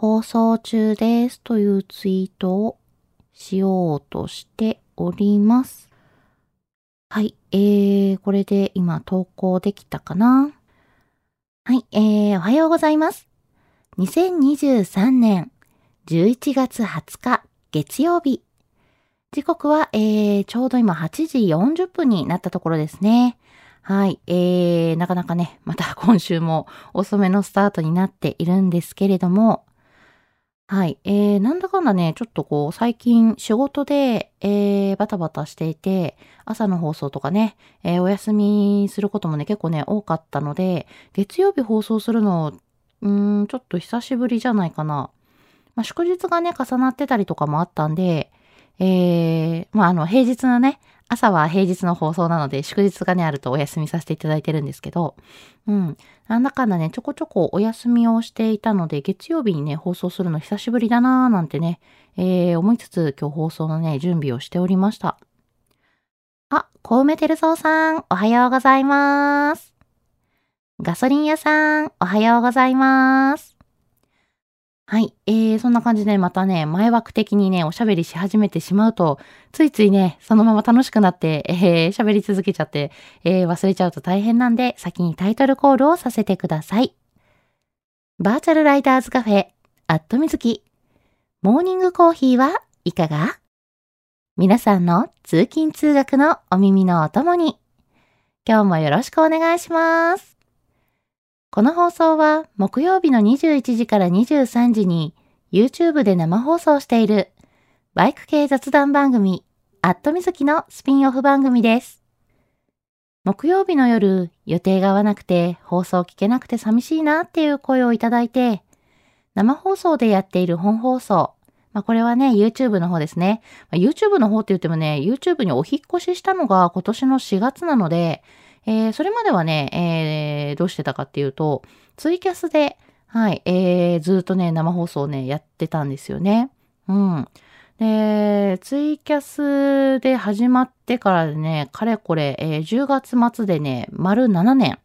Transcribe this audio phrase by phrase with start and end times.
[0.00, 2.78] 放送中ですというツイートを
[3.32, 5.88] しようとしております。
[7.10, 10.52] はい、えー、これで今投稿できたかな？
[11.64, 13.26] はい、えー、おはようございます。
[13.98, 15.50] 2023年
[16.06, 18.40] 11月20日月曜日。
[19.32, 23.36] 時刻は、えー、ちょうど今8時40分になったところですね。
[23.82, 24.20] はい。
[24.28, 29.64] えー、なかなかね、また今週も遅めのスタートになっているんですけれども、
[30.70, 30.98] はい。
[31.04, 42.52] えー、なんだかんだね、ちょっとこう、最近仕事で、えー、バタバタしていて、朝の放送とかね、えー、お休みすることもね、結構ね、多かったので、月曜日放送するの、
[43.00, 45.08] うん、ちょっと久しぶりじゃないかな。
[45.74, 48.30] まあ、祝日がね、重なってたりとかもあったんで、
[48.78, 55.16] えー、まあ、あの、平日のね、朝は平日の放送なので、祝日がね、あるとお休みさせていただいてるんですけど、
[55.66, 55.96] うん。
[56.28, 61.80] なんだかんだね、ちょこちょこお休みをしていたので、月曜日にね、放送するの久しぶりだなーなんてね、
[62.18, 65.18] えー、思いつつ今日放送のね、準備をしておりました。
[66.50, 69.74] あ、小梅照蔵さん、おはようございます。
[70.80, 73.57] ガソリン屋さん、おはようございます。
[74.90, 75.12] はい。
[75.26, 79.18] えー、そんな感じでまたね、前枠的にね、おしゃべりし始めてしまうと、
[79.52, 82.90] ついついね、そのまま楽しくなって、えー、喋り続けちゃって、
[83.22, 86.94] えー、忘れちゃうと大変なんで、先にタイトルコールをさせてください。
[88.18, 89.48] バーチャルライダーズカフェ、
[89.88, 90.64] アットみずき。
[91.42, 93.38] モーニングコーヒーはいかが？
[94.38, 97.58] 皆さんの通勤通学のお耳のお供に、
[98.48, 100.37] 今日もよろしくお願いします。
[101.58, 105.12] この放送は木曜日の21時から23時に
[105.50, 107.32] YouTube で生放送している
[107.94, 109.42] バイク系雑談番組
[109.82, 112.00] アットみずきのスピンオフ番組です。
[113.24, 118.62] 木曜日の夜予定が合わなくて放送聞けなくて寂しいなっていう声をいただいて
[119.34, 121.34] 生放送でやっている本放送
[121.72, 123.42] まあこれはね YouTube の方ですね。
[123.72, 128.22] ま YouTube の方って言ってもね YouTube にお引っ越ししたのが今年の4月なので
[128.68, 131.62] えー、それまではね、えー、どうしてたかっていうと、
[131.96, 136.50] ツイキャスで、はい、えー、ずっとね、生放送ね、やってたんですよね。
[136.86, 137.28] うん。
[137.78, 144.78] で、ツイキャスで始まってからね、かれこれ、えー、10月末でね、丸7年。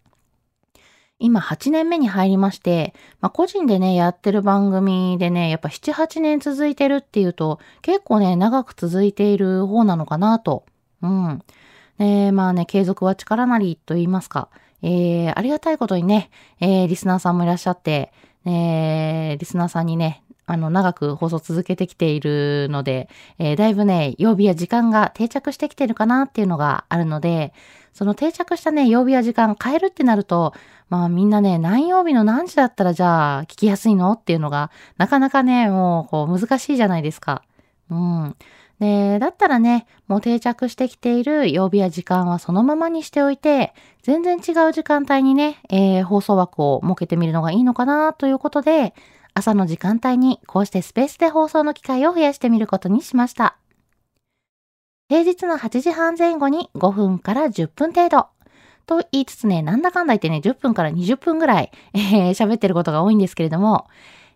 [1.19, 10.63] 今8年目に入りまして、まあ、個人でね、やってる番組でね、やっぱ7、8年続いてるっていうと、結構ね、長く続いている方なのかなと。
[11.01, 11.43] うん。
[11.99, 14.49] えー、まあね、継続は力なりと言いますか、
[14.81, 18.11] えー、ありがたいことにね、えー、リスナーさんもいらっしゃって、
[18.45, 23.07] えー、リスナーさんにね、あの、長く放送続けてきているので、
[23.39, 27.53] えー、だいぶね、曜日や時間が定着してきてるかなっていうのがあるので、
[27.93, 30.53] その定着したね、曜日や時間変えるってなると、
[30.89, 37.43] まあみんなね、何曜日の何時だったらじゃあ聞きやすいのっていうのが、なかなかね、もうこう難しいじゃないですか。
[37.89, 38.35] うん。
[38.83, 48.93] で、だったらね、もう定着してきている曜日や時間はそのままにしておいて、全然違う時間帯にね、えー、放送枠を設けてみるのがいいのかなということで、
[49.33, 53.55] 朝の時間帯にこうしてスペースで放送の機会を増やしてみることにしました。
[55.07, 58.27] 平日の8時半前後に5分から10分程度。
[58.85, 63.87] と言いつつね、なんだかんだ言ってね、10分から20分ぐらい、えー、喋ってることが多いんですけれども、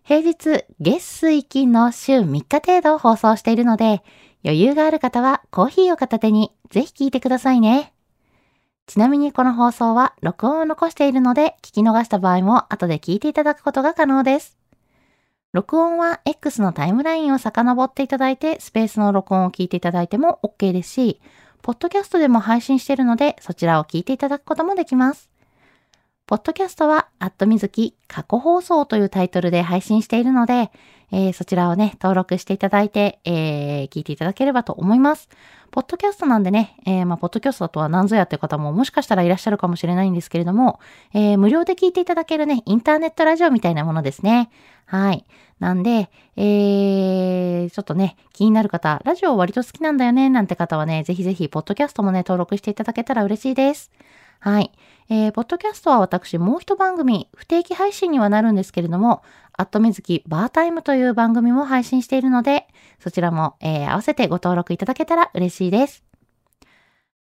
[0.04, 4.02] 平日月水金の週3日程度放送しているので、
[4.44, 7.92] 余裕がある方はコーヒーを片手にぜひ聞いてくださいね。
[8.86, 14.56] ちなみにこの放送は録音を残しているので、聞き逃した場合も後で聞いていただくことが可能です。
[15.52, 21.20] 録音は X のタイムラインを遡っていただいて、スペースの録音を聞いていただいても OK ですし、
[21.62, 25.28] ポッドキャストでも配信しているので、そちらを聞いていただくこともできます。
[26.26, 30.70] ポッドキャストは、アットみずき過去放送というタイトルで配信しているので、
[31.10, 35.28] えー、そちらをね、登録していただいて、えー、聞いていただければと思います。
[35.70, 40.80] ポッドキャストなんでね、えー、まあ、ポッドキャストとは何ぞやっていう方ももしかしたらいらっしゃるかもしれないんですけれども、
[41.12, 44.50] えー、無料で聞いていただけるね、インターネットラジオみたいなものですね。
[44.86, 45.26] はい。
[45.60, 53.90] なんで、えー、ちょっとね、気になる方、ラジオ割と好きなんだよね、なんて方はね、ぜひぜひ、ポッドキャストもね、登録していただけたら嬉しいです。
[54.40, 54.72] はい。
[55.10, 59.22] えー、ポッドキャストは私もう一番組、不定期配信にはなるんですけれども、
[59.58, 62.68] アットみずきバータイムという番組も配信しているので、
[63.00, 66.04] そちらも、えー、合わせてご登録いただけたら嬉しいです。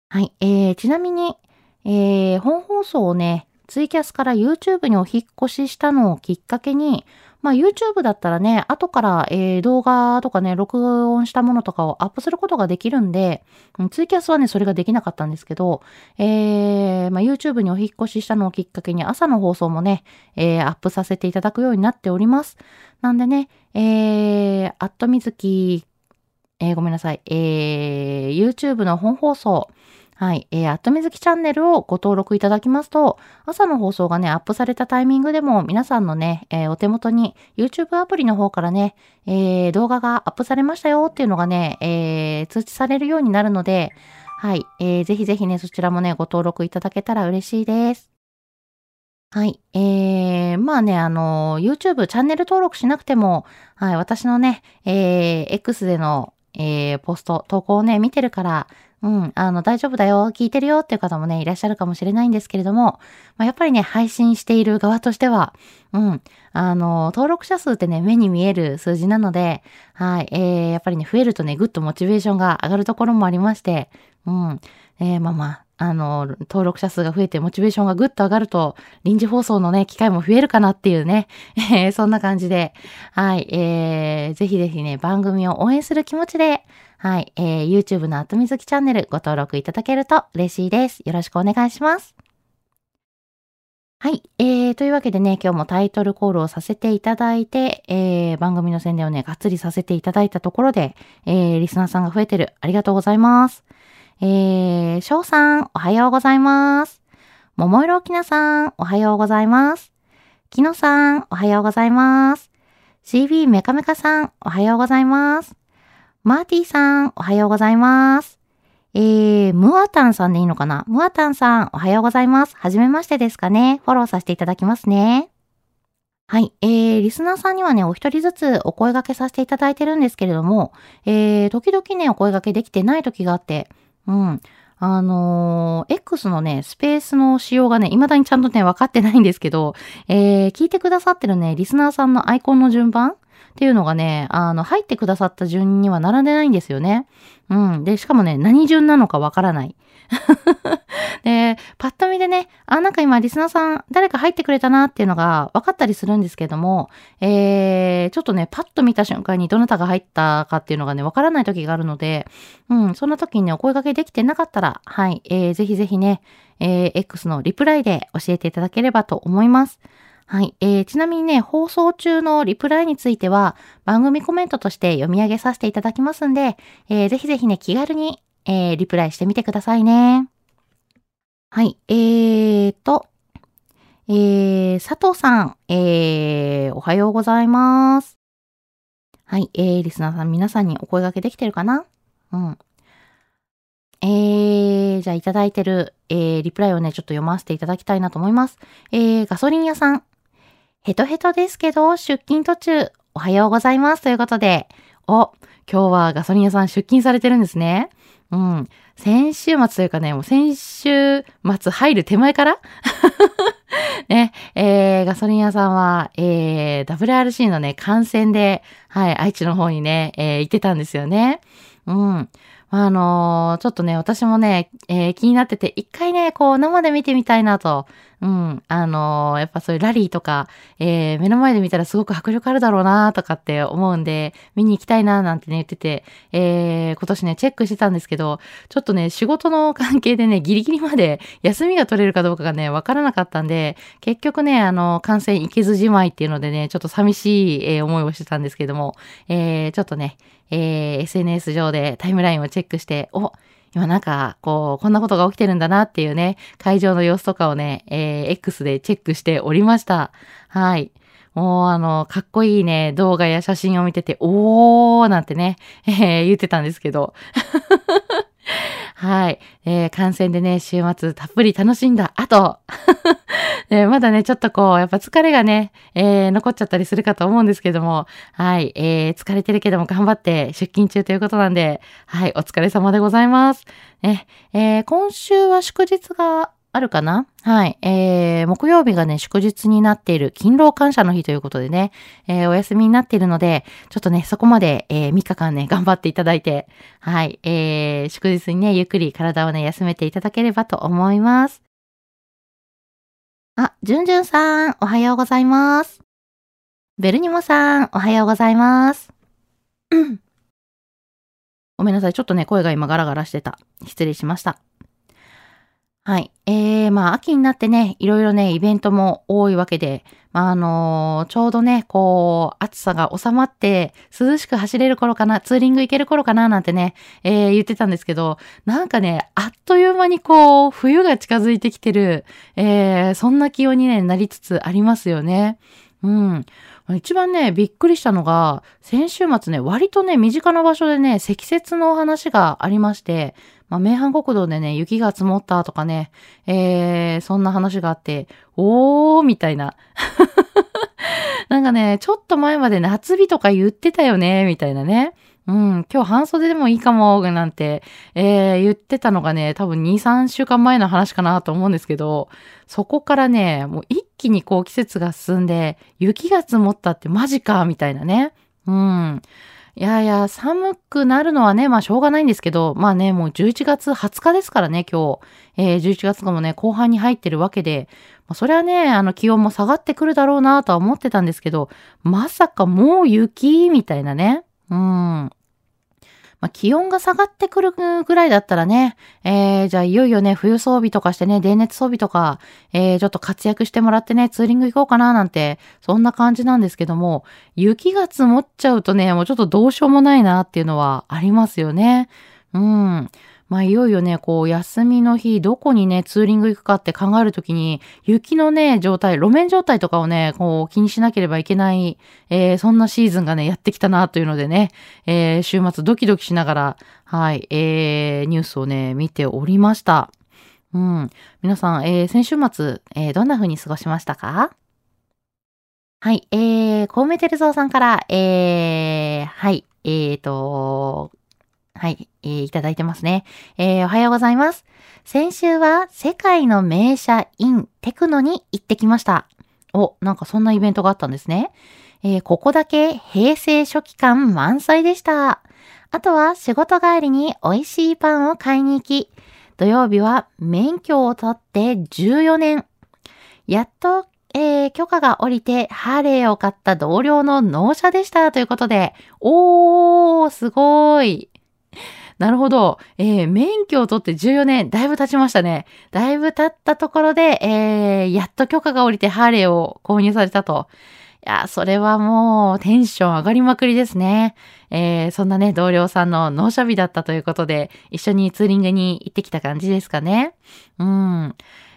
[0.10, 0.34] はい。
[0.42, 1.38] えー、ちなみに、
[1.86, 7.06] えー、本放送をね、ツイキャスから YouTube にお引っ越ししたのをきっかけに、
[7.44, 13.44] まあ YouTube だったらね、後から、えー、動画とかね、録音したものとかをアップすることができるんで、
[13.92, 15.82] ツイキャスはね、それができなかったんですけど、
[16.18, 20.06] えー、まあ YouTube にお引越ししたのをきっかけに朝の放送もね、
[20.38, 22.58] えー、アップさせていただくようになっております。
[23.02, 25.86] なんでね、えー、アットみずき、
[26.62, 29.70] えー、ごめんなさい、えー、YouTube の本放送、
[30.16, 30.48] はい。
[30.52, 38.96] えー、アットみずきチャンネルをご登録いただきますと、朝の放送がね、アップされたタイミングでも、皆さんのね、えー、お手元に YouTube アプリの方からね、
[39.26, 43.92] えー、動画がアップされましたよっていうのがね、えー、通知されるようになるので、
[44.38, 44.66] はい。
[44.80, 48.12] えー、ぜひぜひね、そちらもね、ご登録いただけたら嬉しいです。
[49.32, 49.60] はい。
[49.74, 58.68] えー、まあね、あの、YouTube チャンネル登録しなくても、はい、私のね、えー、X での、えー、ポスト、投稿をね、見てるから、
[59.04, 63.00] うん、あの、大丈夫だよ、聞いてるよっていう方もね、いらっしゃるかもしれないんですけれども、
[63.36, 65.54] まあ、やっぱりね、配信している側としては、
[65.92, 66.22] うん、
[66.54, 69.62] あの、登録者数ってね、目に見える数字なので、
[69.94, 73.90] はい、えー、やっぱりね、増えるとね、ぐっとモチベーションが上がるところもありまして、
[74.26, 74.62] うん、
[75.02, 81.28] えー、まあまあ、あの、登録者数が増えてモチベーションがぐっと上がると、臨時放送のね、機会も増えるかなっていうね、
[81.74, 82.74] えー、そんな感じで、
[83.12, 86.64] はい、えー、ぜひぜひね、番組を応援する気持ちで、
[87.04, 91.00] はい、えー、YouTube の後水木チャンネルご登録いただけると嬉しいです。
[91.00, 92.16] よろしくお願いします。
[94.00, 94.24] はい。
[94.40, 100.96] えー、というわけでね、今日もタイトルコールをさせていただいて、えー、番組の宣伝をね、がっつりさせていただいたところで、
[101.26, 102.54] えー、リスナーさんが増えてる。
[102.62, 103.66] ありがとうございます。
[104.22, 107.02] えー、翔さん、おはようございます。
[107.58, 109.92] 桃色きなさん、おはようございます。
[110.50, 112.50] きのさん、おはようございます。
[113.04, 115.63] CB メカメカさん、おはようございます。
[116.26, 118.40] マーティさん、おはようございます。
[118.94, 120.86] えー、ムアタンさんでいいのかな？
[120.88, 122.56] ムアタンさん、おはようございます。
[122.56, 123.82] はじめましてですかね。
[123.84, 125.28] フォローさせていただきますね。
[126.28, 126.54] はい。
[126.62, 130.72] えー、リスナーさんにはね、お一人ずつお声掛けさせていただいてるんですけれども、
[131.06, 133.68] えー、時々ね、お声掛けできてない時があって、
[134.08, 134.42] うん。
[134.78, 139.74] あのー、X のね、スペースの仕様がね、未だにちゃんとね、分かってないんですけど、
[140.08, 143.16] えー、聞いてくださってるね、リスナーさんのアイコンの順番
[143.54, 147.08] っていうのがね、あの、入ってくださった順には並んでないんですよね。
[147.50, 147.84] うん。
[147.84, 149.76] で、しかもね、何順なのかわからない。
[151.24, 156.90] で、パッと見でね、あ、なんか今リスナーさん誰か入ってくれたなっていうのが分かったりするんですけども、
[157.22, 162.28] えー、ちょっとね、パッと見た瞬間にどなたが入ったかっていうのがね、分からない時があるので、
[162.70, 166.22] うん、そんな時にね、お声掛けできてなかったら、はい、えー、ぜひぜひね、
[166.60, 169.80] えー、X のリプライで教えていただければと思います。
[170.26, 170.56] はい。
[170.62, 176.58] えー、ちなみにね、放送中のリプライについては、番組コメントとして読み上げさせていただきますんで、
[176.90, 180.28] えー、ぜひぜひね、気軽に、えー、リプライしてみてくださいね。
[181.52, 181.78] はい。
[181.88, 183.06] えーと、
[184.08, 188.18] えー、佐藤さん、えー、おはようございます。
[189.26, 189.50] はい。
[189.54, 191.86] えー、リスナーさん、皆さんにお声掛けできてるかな？
[192.32, 192.58] うん。
[194.02, 198.58] えー、じゃあいただいてる、えー、リプライをね、ちょっと読ませていただきたいなと思います。
[198.92, 200.04] えー、ガソリン屋さん。
[200.86, 204.04] ヘトヘトですけど、出勤途中、おはようございます。
[204.04, 204.68] ということで、
[205.08, 205.32] お、
[205.72, 207.88] 今日はガソリン屋さん出勤されてるんですね。
[208.32, 208.68] うん。
[208.98, 211.24] 先週末というかね、もう先週
[211.62, 212.58] 末入る手前から？
[214.10, 221.40] ね、えー、ガソリン屋さんは、えー、WRC のね、観戦で、はい、愛知の方にね、えー、行ってたんですよね。
[221.86, 222.30] うん。
[222.76, 227.86] あのー、ちょっとね、私もね、えー、気になってて、一回ね、こう、生で見てみたいなと。
[228.20, 228.64] うん。
[228.68, 230.48] あのー、やっぱそういうラリーとか、
[230.80, 238.40] え目の前で見たらすごく迫力あるだろうなとかって思うんで、見に行きたいななんてね、言ってて、えー今年ね、チェックしてたんですけど、
[238.70, 248.96] ちょっとね、仕事の関係でね、ギリギリまで 休みが取れるかどうかがね、わからなかったんで、結局ね、あの、感染いけずじまいっていうのでね、ちょっと寂しい、え思いをしてたんですけども、
[249.28, 250.18] えちょっとね、
[250.54, 253.34] えー、SNS 上でタイムラインをチェックして、お、
[253.76, 260.12] 今なんか、こう、こんなことが起きてるんだなっていうね、会場の様子とかをね、えー、X でチェックしておりました。
[260.48, 260.92] はい。
[261.34, 265.58] もう、あの、かっこいいね、動画や写真を見てて、おーなんてね、
[265.88, 267.16] えー、言ってたんですけど。
[269.04, 269.40] はい。
[269.66, 272.60] えー、観戦でね、週末たっぷり楽しんだ後、
[273.70, 278.72] え、まだね、ちょっとこう、やっぱ疲れがね、えー、残っちゃったりするかと思うんですけども、はい。
[278.78, 282.32] えー、疲れてるけども頑張って出勤中ということなんで、はい。
[282.38, 283.66] お疲れ様でございます。
[284.04, 287.28] ね、えー、今週は祝日があるかな？
[287.44, 287.78] はい。
[287.84, 291.92] えー、木曜日がね、祝日になっている勤労感謝の日ということでね、
[292.28, 296.68] えー、お休みになっているので、ちょっとね、そこまで、えー、3日間ね、 頑張っていただいて、
[297.00, 297.40] はい。
[297.44, 301.62] えー、祝日にね、ゆっくり体をね、休めていただければと思います。
[303.56, 306.02] あ、じゅんじゅんさん、おはようございます。
[306.98, 309.14] ベルニモさん、おはようございます。
[309.92, 310.20] うん
[311.78, 312.14] ごめんなさい。
[312.14, 313.60] ちょっとね、声が今ガラガラしてた。
[313.86, 314.58] 失礼しました。
[316.06, 316.32] はい。
[316.46, 326.94] えー、まあ、秋になってね、いろいろね、イベントも多いわけで、まあ、あのー、ちょうどね、こう、暑さが収まって、涼しく走れる頃かな、ツーリング行ける頃かな、なんてね、
[327.24, 332.26] えー、言ってたんですけど、なんかね、あっという間にこう、冬が近づいてきてる、
[332.58, 335.58] えー、そんな気温に、ね、なりつつありますよね。
[336.04, 336.46] うん。
[336.90, 343.36] 一番ね、びっくりしたのが、先週末ね、割とね、身近な場所でね、積雪の話がありまして、
[343.70, 346.12] まあ、名阪国道でね、雪が積もったとかね、
[346.48, 349.76] えー、そんな話があって、おー、みたいな。
[351.50, 355.14] なんかね、ちょっと前まで夏日とか言ってたよね、みたいなね。
[355.46, 357.84] うん、今日半袖でもいいかも、なんて、
[358.16, 362.30] えー、言ってたのがね、多分2、3週間前の話かなと思うんですけど、
[362.66, 368.32] そこからね、もう一気にこう季節が進んで、雪が積もったってマジか、みたいなね。
[368.66, 369.22] うん。
[369.76, 375.20] いやいや、寒くなるのはね、まあしょうがないんですけど、まあね、もう11月20日ですからね、今日。
[375.58, 377.88] えー、11月もね、後半に入ってるわけで、
[378.28, 381.70] まあ、それはね、あの気温も下がってくるだろうなとは思ってたんですけど、
[382.04, 384.44] まさかもう雪みたいなね。
[384.70, 385.32] うん。
[386.44, 392.38] まあ、気温が下がってくるぐらいだったらね、えー、じゃあいよいよね、冬装備とかしてね、電熱装備とか、
[392.74, 397.24] えー、ちょっと活躍してもらってね、ツーリング行こうかななんて、そんな感じなんですけども、
[397.56, 402.10] 雪が積もっちゃうとね、もうちょっとどうしようもないなっていうのはありますよね。
[402.52, 403.10] うん。
[403.54, 412.00] まあ、いよいよね、こう、休みの日、どこにね、ツーリング行くかって考えるときに、雪のね、状態、路面状態とかをね、こう、気にしなければいけない、
[412.32, 414.72] えー、そんなシーズンがね、やってきたな、というのでね、
[415.06, 420.10] えー、週末ドキドキしながら、はい、えー、ニュースをね、見ておりました。
[420.74, 421.12] うん。
[421.44, 424.50] 皆さん、えー、先週末、えー、どんな風に過ごしましたか？
[426.00, 431.12] はい、えー、コウメテルゾウさんから、えー、はい、えーと、
[431.76, 433.26] はい、えー、いただいてますね。
[433.58, 434.64] えー、おはようございます。
[435.06, 439.28] 先週は世界の名車 in テクノに行ってきました。
[439.74, 441.52] お、なんかそんなイベントがあったんですね。
[442.04, 445.42] えー、ここだけ平成初期感満載でした。
[445.90, 449.10] あとは仕事帰りに美味しいパンを買いに行き、
[449.58, 452.66] 土曜日は免許を取って14年。
[453.48, 461.30] やっとえー、許可が下りて、ハーレーを買った同僚の納車でしたということで、おー、すごい。
[462.20, 462.80] なるほど。
[462.98, 465.66] えー、免許を取って14年、だいぶ経ちましたね。
[465.92, 470.68] だいぶ経ったところで、えー、やっと許可が下りてハーレーを購入されたと。
[471.26, 474.36] いや、それはもうテンション上がりまくりですね。
[474.72, 480.34] えー、そんなね、同僚さんの納車日だったということで、一緒にツーリングに行ってきた感じですかね。
[480.80, 481.36] うん。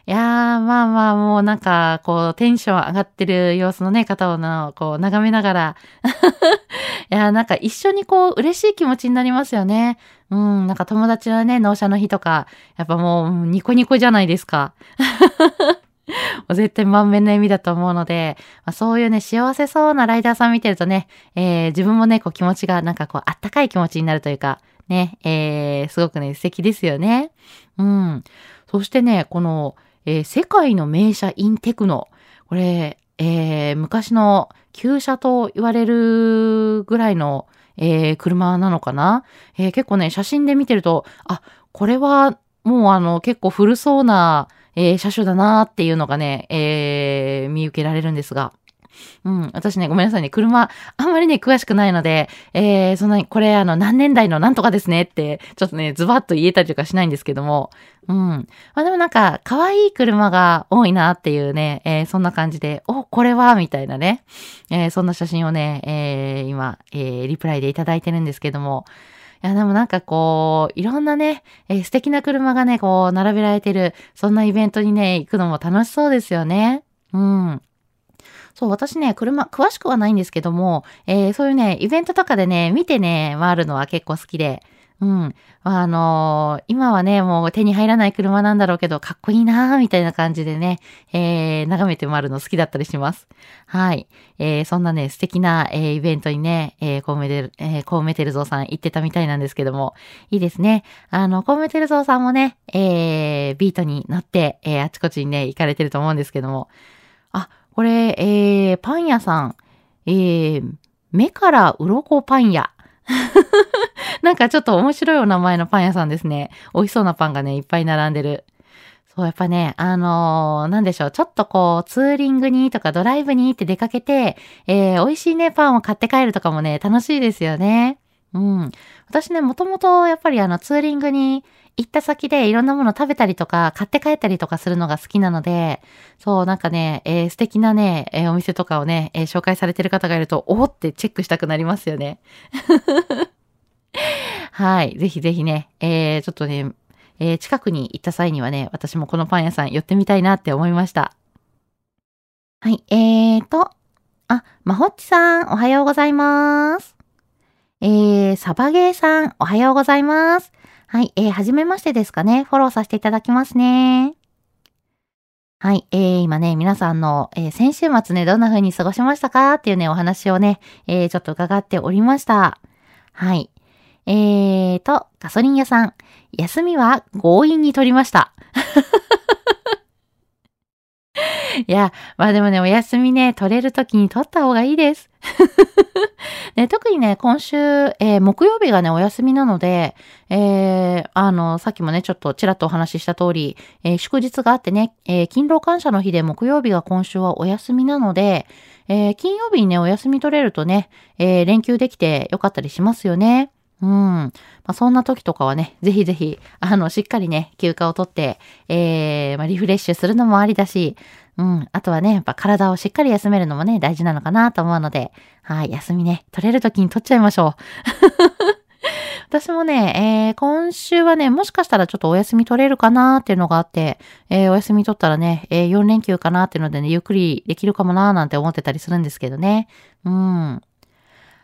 [0.09, 0.21] いやー、
[0.61, 5.77] まあまあ、もうなんか、こう、テンション上がってる様子のね、方をの、こう、眺めながら、
[7.11, 9.99] いや、なんか一緒にこう、嬉しい気持ちになりますよね。
[10.31, 12.47] うん、なんか友達のね、納車の日とか、
[12.77, 14.75] やっぱもう、ニコニコじゃないですか。
[16.07, 27.33] もう絶対満面の笑みだと思うので、まあ、そういうね、幸せそうなライダーさん見てるとね、えー、自分もね、こう気持ちがなんかこう、あったかい気持ちになるというか、ね、えー、すごくね、素敵ですよね。
[27.79, 28.25] うん。
[28.71, 32.09] そしてね、この、えー、世界の名車インテクノ。
[32.49, 37.47] これ、えー、昔の旧車と言われるぐらいの、
[37.77, 39.25] えー、車なのかな、
[39.57, 41.43] えー、結構ね、写真で見てると、あ、
[41.73, 48.53] これはもうあの、結構古そうな、えー、車種だなっていうのがね、えー、見受けられるんですが。
[49.25, 49.51] うん。
[49.53, 50.31] 私ね、ごめんなさいね。
[50.31, 57.71] 車、あんまりね、詳しくないので、えー、そんなに、これ、あの、何年代のなんとかですねって、ちょっとね、ズバッと言えたりとかしないんですけども、
[58.09, 58.17] うん。
[58.17, 64.23] まあでもなんか、可愛い車が多いなっていうね、えー、そんな感じで、お、これは、みたいなね、
[64.71, 68.85] えー、そんな写真をね、えー、今、えー、リプライでいただいてるんですけども、
[69.43, 76.83] いや、でもなんかこう、いろんなね、えー、素敵な車がね、こう、並べられてる、そんなイベントにね、行くのも楽しそうですよね。
[77.13, 77.63] うん。
[78.57, 84.63] そう、私ね、車、詳しくはないんですけども、えー、そういうね、イベントとかでね、見てね、回るのは結構好きで、
[84.99, 85.35] うん。
[85.63, 90.79] あのー、今はね、もう手に入らない車なんだろうけど、かっこいいなーみたいな感じでね、
[91.13, 93.29] えー、眺めて回るの好きだったりします。
[93.67, 94.09] はい。
[94.39, 99.93] えー、そんなね、素敵な、えー、イベントにね、えー、コウメテル、えー、コウメテルゾウさん行ってたみたいなんですけども、
[100.31, 100.83] いいですね。
[101.11, 106.71] あの、コウメテルゾウさんもね、えー、ビートに乗って、えー、あちこちにね、行かれてると思うんですけども、
[107.33, 109.57] あ、これ、えー、パン屋さん、
[110.07, 110.73] えー、
[111.13, 112.71] 目から鱗パン屋。
[114.23, 116.51] なんかちょっと面白いお名前のパン屋さんですね。
[116.73, 118.45] 美味しそうなパンがね、いっぱい並んでる。
[119.15, 127.99] そう、やっぱね、あのー、なんでしょう、ちょっとこう、ツーリングにとかドライブにって出かけて、えー、美味しいね、パンを買って帰るとかもね、楽しいですよね。
[128.33, 128.73] うん。
[129.07, 131.45] 私ね、もともとやっぱりあの、ツーリングに
[131.79, 135.83] 行った先でいろんなもの食べたりとか、買って帰ったりとかするのが好きなので、
[136.19, 142.19] そう、なんかね、えー、素敵なね、えー、お店とかをね、えー、紹介されてる方がいると、おおってチェックしたくなりますよね。
[144.53, 144.97] はい。
[144.99, 146.73] ぜひぜひね、えー、ちょっとね、
[147.19, 151.13] えー、近くに行った際にはね、私もこのパン屋さん寄ってみたいなって思いました。
[152.61, 152.83] はい。
[152.89, 153.71] えーと、
[154.29, 156.97] あ、まほっちさん、おはようございます。
[157.83, 160.53] えー、サバゲーさん、おはようございます。
[160.89, 162.45] はい、えー、はじめましてですかね。
[162.45, 164.15] フォローさせていただきますね。
[165.59, 169.55] はい、えー、今ね、皆さんの、えー、先週末ね、どんな風に過ごしましたか？
[169.55, 172.61] っていうね、お話をね、えー、ちょっと伺っておりました。
[173.13, 173.51] はい。
[174.07, 175.95] えーと、ガソリン屋さん、
[176.33, 178.33] 休みは強引に取りました。
[181.67, 185.11] いや、まあでもね、お休みね、取れる時に取った方がいいです。
[186.57, 189.97] ね、特にね、今週、えー、木曜日がね、お休みなので、
[190.29, 198.47] えー、あの、さっきもね、ちょっとちらっとお話しした通り、えー、祝日があってね、え、勤労感謝の日で木曜日が今週はお休みなので、
[198.89, 200.89] え、金曜日にね、お休み取れるとね、
[201.19, 203.51] え、連休できてよかったりしますよね。
[203.83, 203.89] うん。
[203.91, 204.33] ま
[204.65, 208.39] あ、そんな時とかはね、ぜひぜひ、あの、しっかりね、休暇をとって、
[208.69, 210.97] えー、まあ、リフレッシュするのもありだし、
[211.39, 211.69] うん。
[211.73, 217.55] あとはね、やっぱ体をしっかり休めるのもね、大事なのかなと思うので、はい、休みね、取れる時に取っちゃいましょう。
[219.29, 223.99] 私もね、えー、今週はね、もしかしたらちょっとお休み取れるかなーっていうのがあって、
[224.31, 229.69] えー、お休み取ったらね、えー、4連休かなーっていうのでね、ゆっくりできるかもなーなんて思ってたりするんですけどね。
[230.05, 230.63] うん。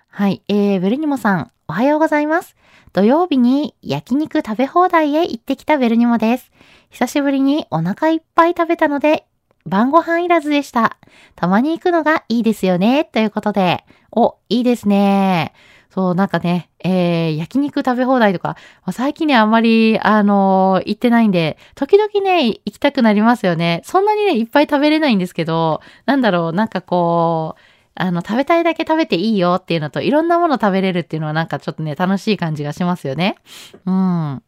[0.09, 2.57] はい、えー、ベルニモさん、おはようございます。
[2.93, 6.53] 土曜日に焼肉食べ放題へ行ってきたベルニモです。
[6.91, 9.27] 久しぶりにお腹いっぱい食べたので、
[9.67, 10.97] 晩ご飯いらずでした。
[11.37, 13.05] たまに行くのがいいですよね。
[13.05, 13.85] ということで。
[14.11, 15.53] お、いいですね。
[15.91, 23.83] そう、なんかね、えー、焼肉食べ放題とか、まあ最近ね、あんまり、あのー、行ってないんで、時々ね、行きたくなりますよね。
[23.85, 27.61] そんなにね、いっぱい食べれないんですけど、なんだろう、なんかこう、
[27.95, 33.37] あの、食べたいだけ食べていいよっていうのと、いろんなもの食べれるっていうのはなんかちょっとね、楽しい感じがしますよね。
[33.85, 34.43] うん。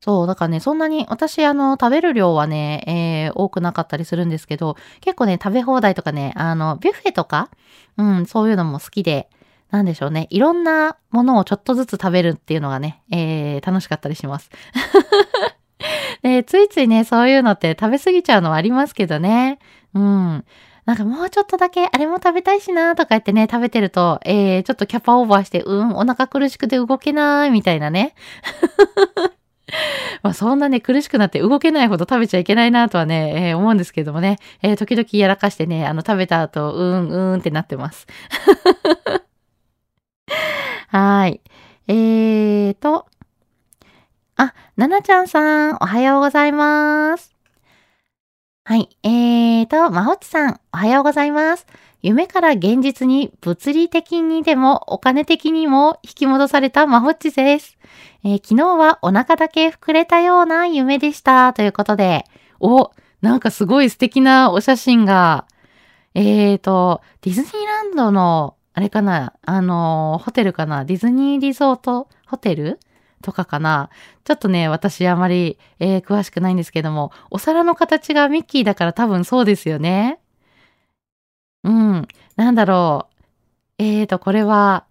[0.00, 7.50] そう、だからね、そんなに、私、あの、食べる量はね、えー、多くなかったりするんですけど、結構ね、食べ放題とかね、あの、ビュッフェとか、
[7.96, 9.28] うん、そういうのも好きで、
[9.70, 14.50] なんでしょうね、いろんなものをちょっとずつ食べるっていうのがね、えー、楽しかったりします。
[16.22, 19.58] で、ついついね、そういうのって食べ過ぎちゃうのはありますけどね。
[19.94, 20.44] うん。
[20.86, 28.14] なんかもうちょっとだけあれも食べたいしなとか言ってね、食べてると、えー、ちょっとキャパオーバーして、うん、お腹苦しくて動けないみたいなね。
[30.22, 38.06] まあそんなね、苦しくなって動けないほど食べちゃいけないなとはね、えー、思うんですけどもね、えー、時々やらかしてね、あの食べた後、うーん、うーんってなってます。
[40.88, 41.40] はい。
[41.86, 43.06] えーと、
[44.36, 47.34] あ、ななちゃんさん、おはようございます。
[48.64, 48.88] はい。
[49.02, 51.66] えーと、まほちさん、おはようございます。
[52.00, 57.76] 夢から現実に物理的にでもお金的にも引き戻されたまほっちです。
[58.24, 61.52] えー、昨日はお腹だけ膨れたような夢でした。
[61.52, 62.24] ということで、
[62.60, 65.46] お、なんかすごい素敵なお写真が、
[66.14, 72.78] えーと、ディズニーランドの、あれかなあの、ホテルかなディズニーリゾートホテル？
[73.20, 73.90] とかかな
[74.22, 80.20] ちょっとね、私あまり、えー、詳しくないんですけども、お皿の形がミッキーだから多分そうですよね。
[81.68, 82.08] うん。
[82.36, 83.08] なんだろ
[83.78, 83.82] う。
[83.82, 84.86] えーと、これは、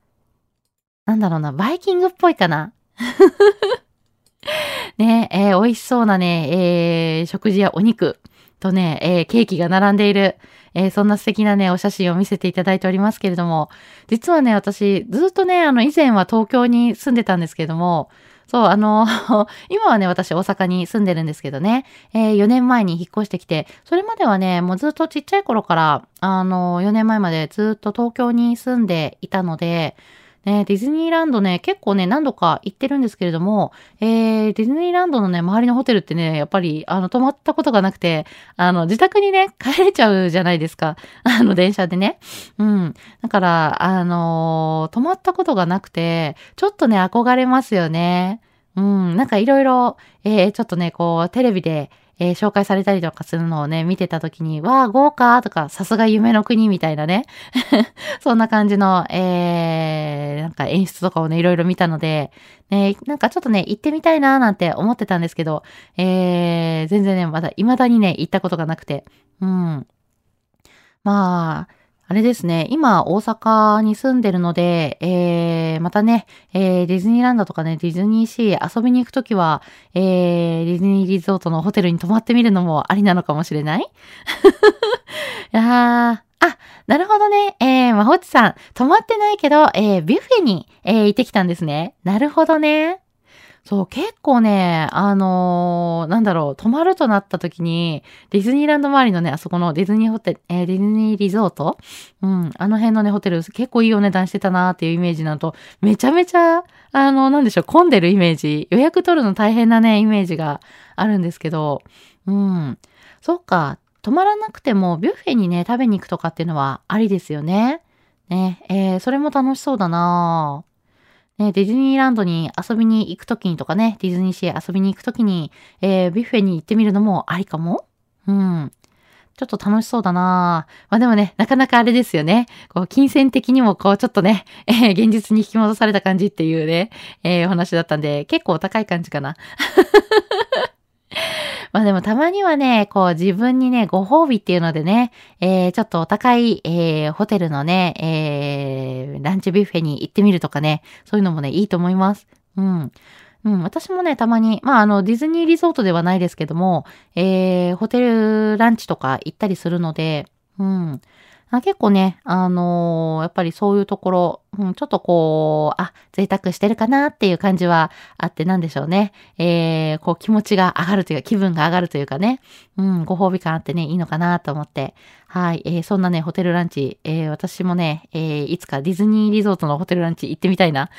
[1.06, 2.72] なんだろうな、バイキングっぽいかな
[4.98, 8.20] ね、えー、美味しそうなね、えー、食事やお肉
[8.60, 10.38] とね、えー、ケーキが並んでいる、
[10.76, 13.70] えー、そんな素敵なね、お写真を見せていただいておりますけれども、
[14.08, 18.10] 実はね、私、ずっとね、あの、以前は東京に住んでたんですけれども、
[18.48, 19.06] そう、あの、
[19.70, 29.96] 今はね、私大阪に住んでるんですけどね、えー、4年前に引っ越してきて、それまではね、もうずっとちっちゃい頃から、あの、4年前までずっと東京に住んでいたので、
[30.48, 40.96] ね、ディズニーランドね、結構ね、何度か行ってるんですけれども、えー、ディズニーランドのね、周りのホテルってね、やっぱり、あの、泊まったことがなくて、あの、自宅にね、帰れちゃうじゃないですか。
[41.26, 42.18] あの、電車でね。
[42.58, 42.94] うん。
[43.22, 48.40] だから、あのー、泊まったことがなくて、ちょっとね、憧れますよね。
[48.78, 57.26] うん、なんかいろいろ、えー、ちょっとね、こう、テレビで、えー、紹介されたりとかするのをね、見てた時に、わあ、豪華とか、さすが夢の国みたいなね。
[58.22, 62.32] そんな感じの、えー、なんか演出とかをね、いろいろ見たので、
[62.70, 65.64] ね、なんかちょっとね、行ってみたいなーなんて思ってたんですけど、
[65.98, 69.06] えー、全然ね、まだ、未だにね、行ったことがなくて。
[69.42, 69.88] うん。
[71.04, 71.74] まあ、
[72.10, 79.62] あれですね、今大阪に住んでるので、えー、またね、えー、ディズニーランドとかね、ディズニーシー遊びに行くときは、
[79.94, 83.82] えー、ディズニーリゾートのホテルに泊まってみるのもありなのかもしれない？
[83.84, 83.84] い
[85.52, 86.24] やー、あ、
[86.88, 87.58] なるほどね。
[87.60, 91.94] えー、まほちさん、泊まってないけど、えー、ビュッフェに、えー、行ってきたんですね。
[92.06, 93.02] なるほどね。
[93.68, 101.78] そう、結構ね、あのー、なんだろう、泊まるとなった時に、ディズニーランド周りのね、あそこのディズニーホテル、えー、ディズニーリゾート？
[102.22, 110.62] うん、あの辺のね、ホテル、結構いいお値段してたなーっていうイメージなのと、めちゃめちゃ、あの、なんでしょう、混んでるイメージ、予約取るの大変なね、イメージが
[110.96, 111.82] あるんですけど、
[112.26, 112.78] うん、
[113.20, 117.82] そっか、泊まらなくても、ビュッフェにね、食べに行くとかっていうのはありですよね。
[118.30, 120.77] ね、えー、それも楽しそうだなー
[121.38, 127.86] ね、ディズニーランドに遊びに行くときにとかね、ディズニーシー遊びに行くときに、えー、ビュッフェに行ってみるのもありかも？
[128.28, 128.72] うん。
[129.38, 132.48] ちょっと楽しそうだなまあでもね、なかなかあれですよね。
[132.70, 136.90] こう、金銭的にもこう、ちょっとね、えー、現実に引き戻された感じっていうね、
[137.24, 139.36] えー、お話だったんで、結構高い感じかな。
[141.78, 152.26] まあでもたまにはね、こう自分にね、ご褒美っていうのでね、えー、ちょっとお高い、えー、ホテルのね、えー、ランチビュッフェに行ってみるとかね、そういうのもね、いいと思います。
[152.56, 152.92] うん。
[153.44, 160.26] うん、私もね、たまに、まあ、あの、ディズニーリゾートではないですけども、えー、ホテルランチとか行ったりするので、
[160.58, 161.02] うん。
[161.50, 169.14] あ結構ね、あのー、やっぱりそういうところ、うん、ちょっとこう、あ、贅沢してるかなっていう感じはあってなんでしょうね。
[169.38, 172.42] えー、こう気持ちが上がるというか、気分が上がるというかね、
[172.78, 174.94] うん、ご褒美感あってね、いいのかなと思って。
[175.28, 180.90] はい、えー、そんなね、ホテルランチ、えー、私もね、えー、いつかディズニーリゾートのホテルランチ行ってみたいな。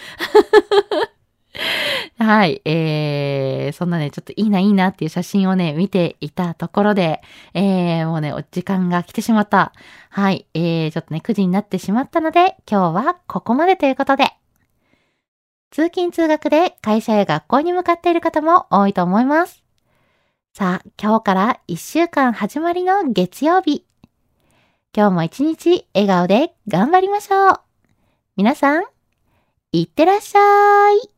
[2.18, 2.60] はい。
[2.64, 7.22] えー、そんなね、ちょっといいな、いいなっていう写真をね、見ていたところで、
[7.54, 9.72] えー、もうね、お時間が来てしまった。
[10.10, 10.46] はい。
[10.52, 14.32] えー、ちょっとね、9時になってしまったので、今日はここまでということで。
[15.70, 19.62] 通勤通学で会社や学校に向かっている方も多いと思います。
[20.54, 23.84] さあ、今日から1週間始まりの月曜日。
[24.96, 27.60] 今日も一日笑顔で頑張りましょう。
[28.36, 28.84] 皆さん、
[29.70, 31.17] いってらっしゃい。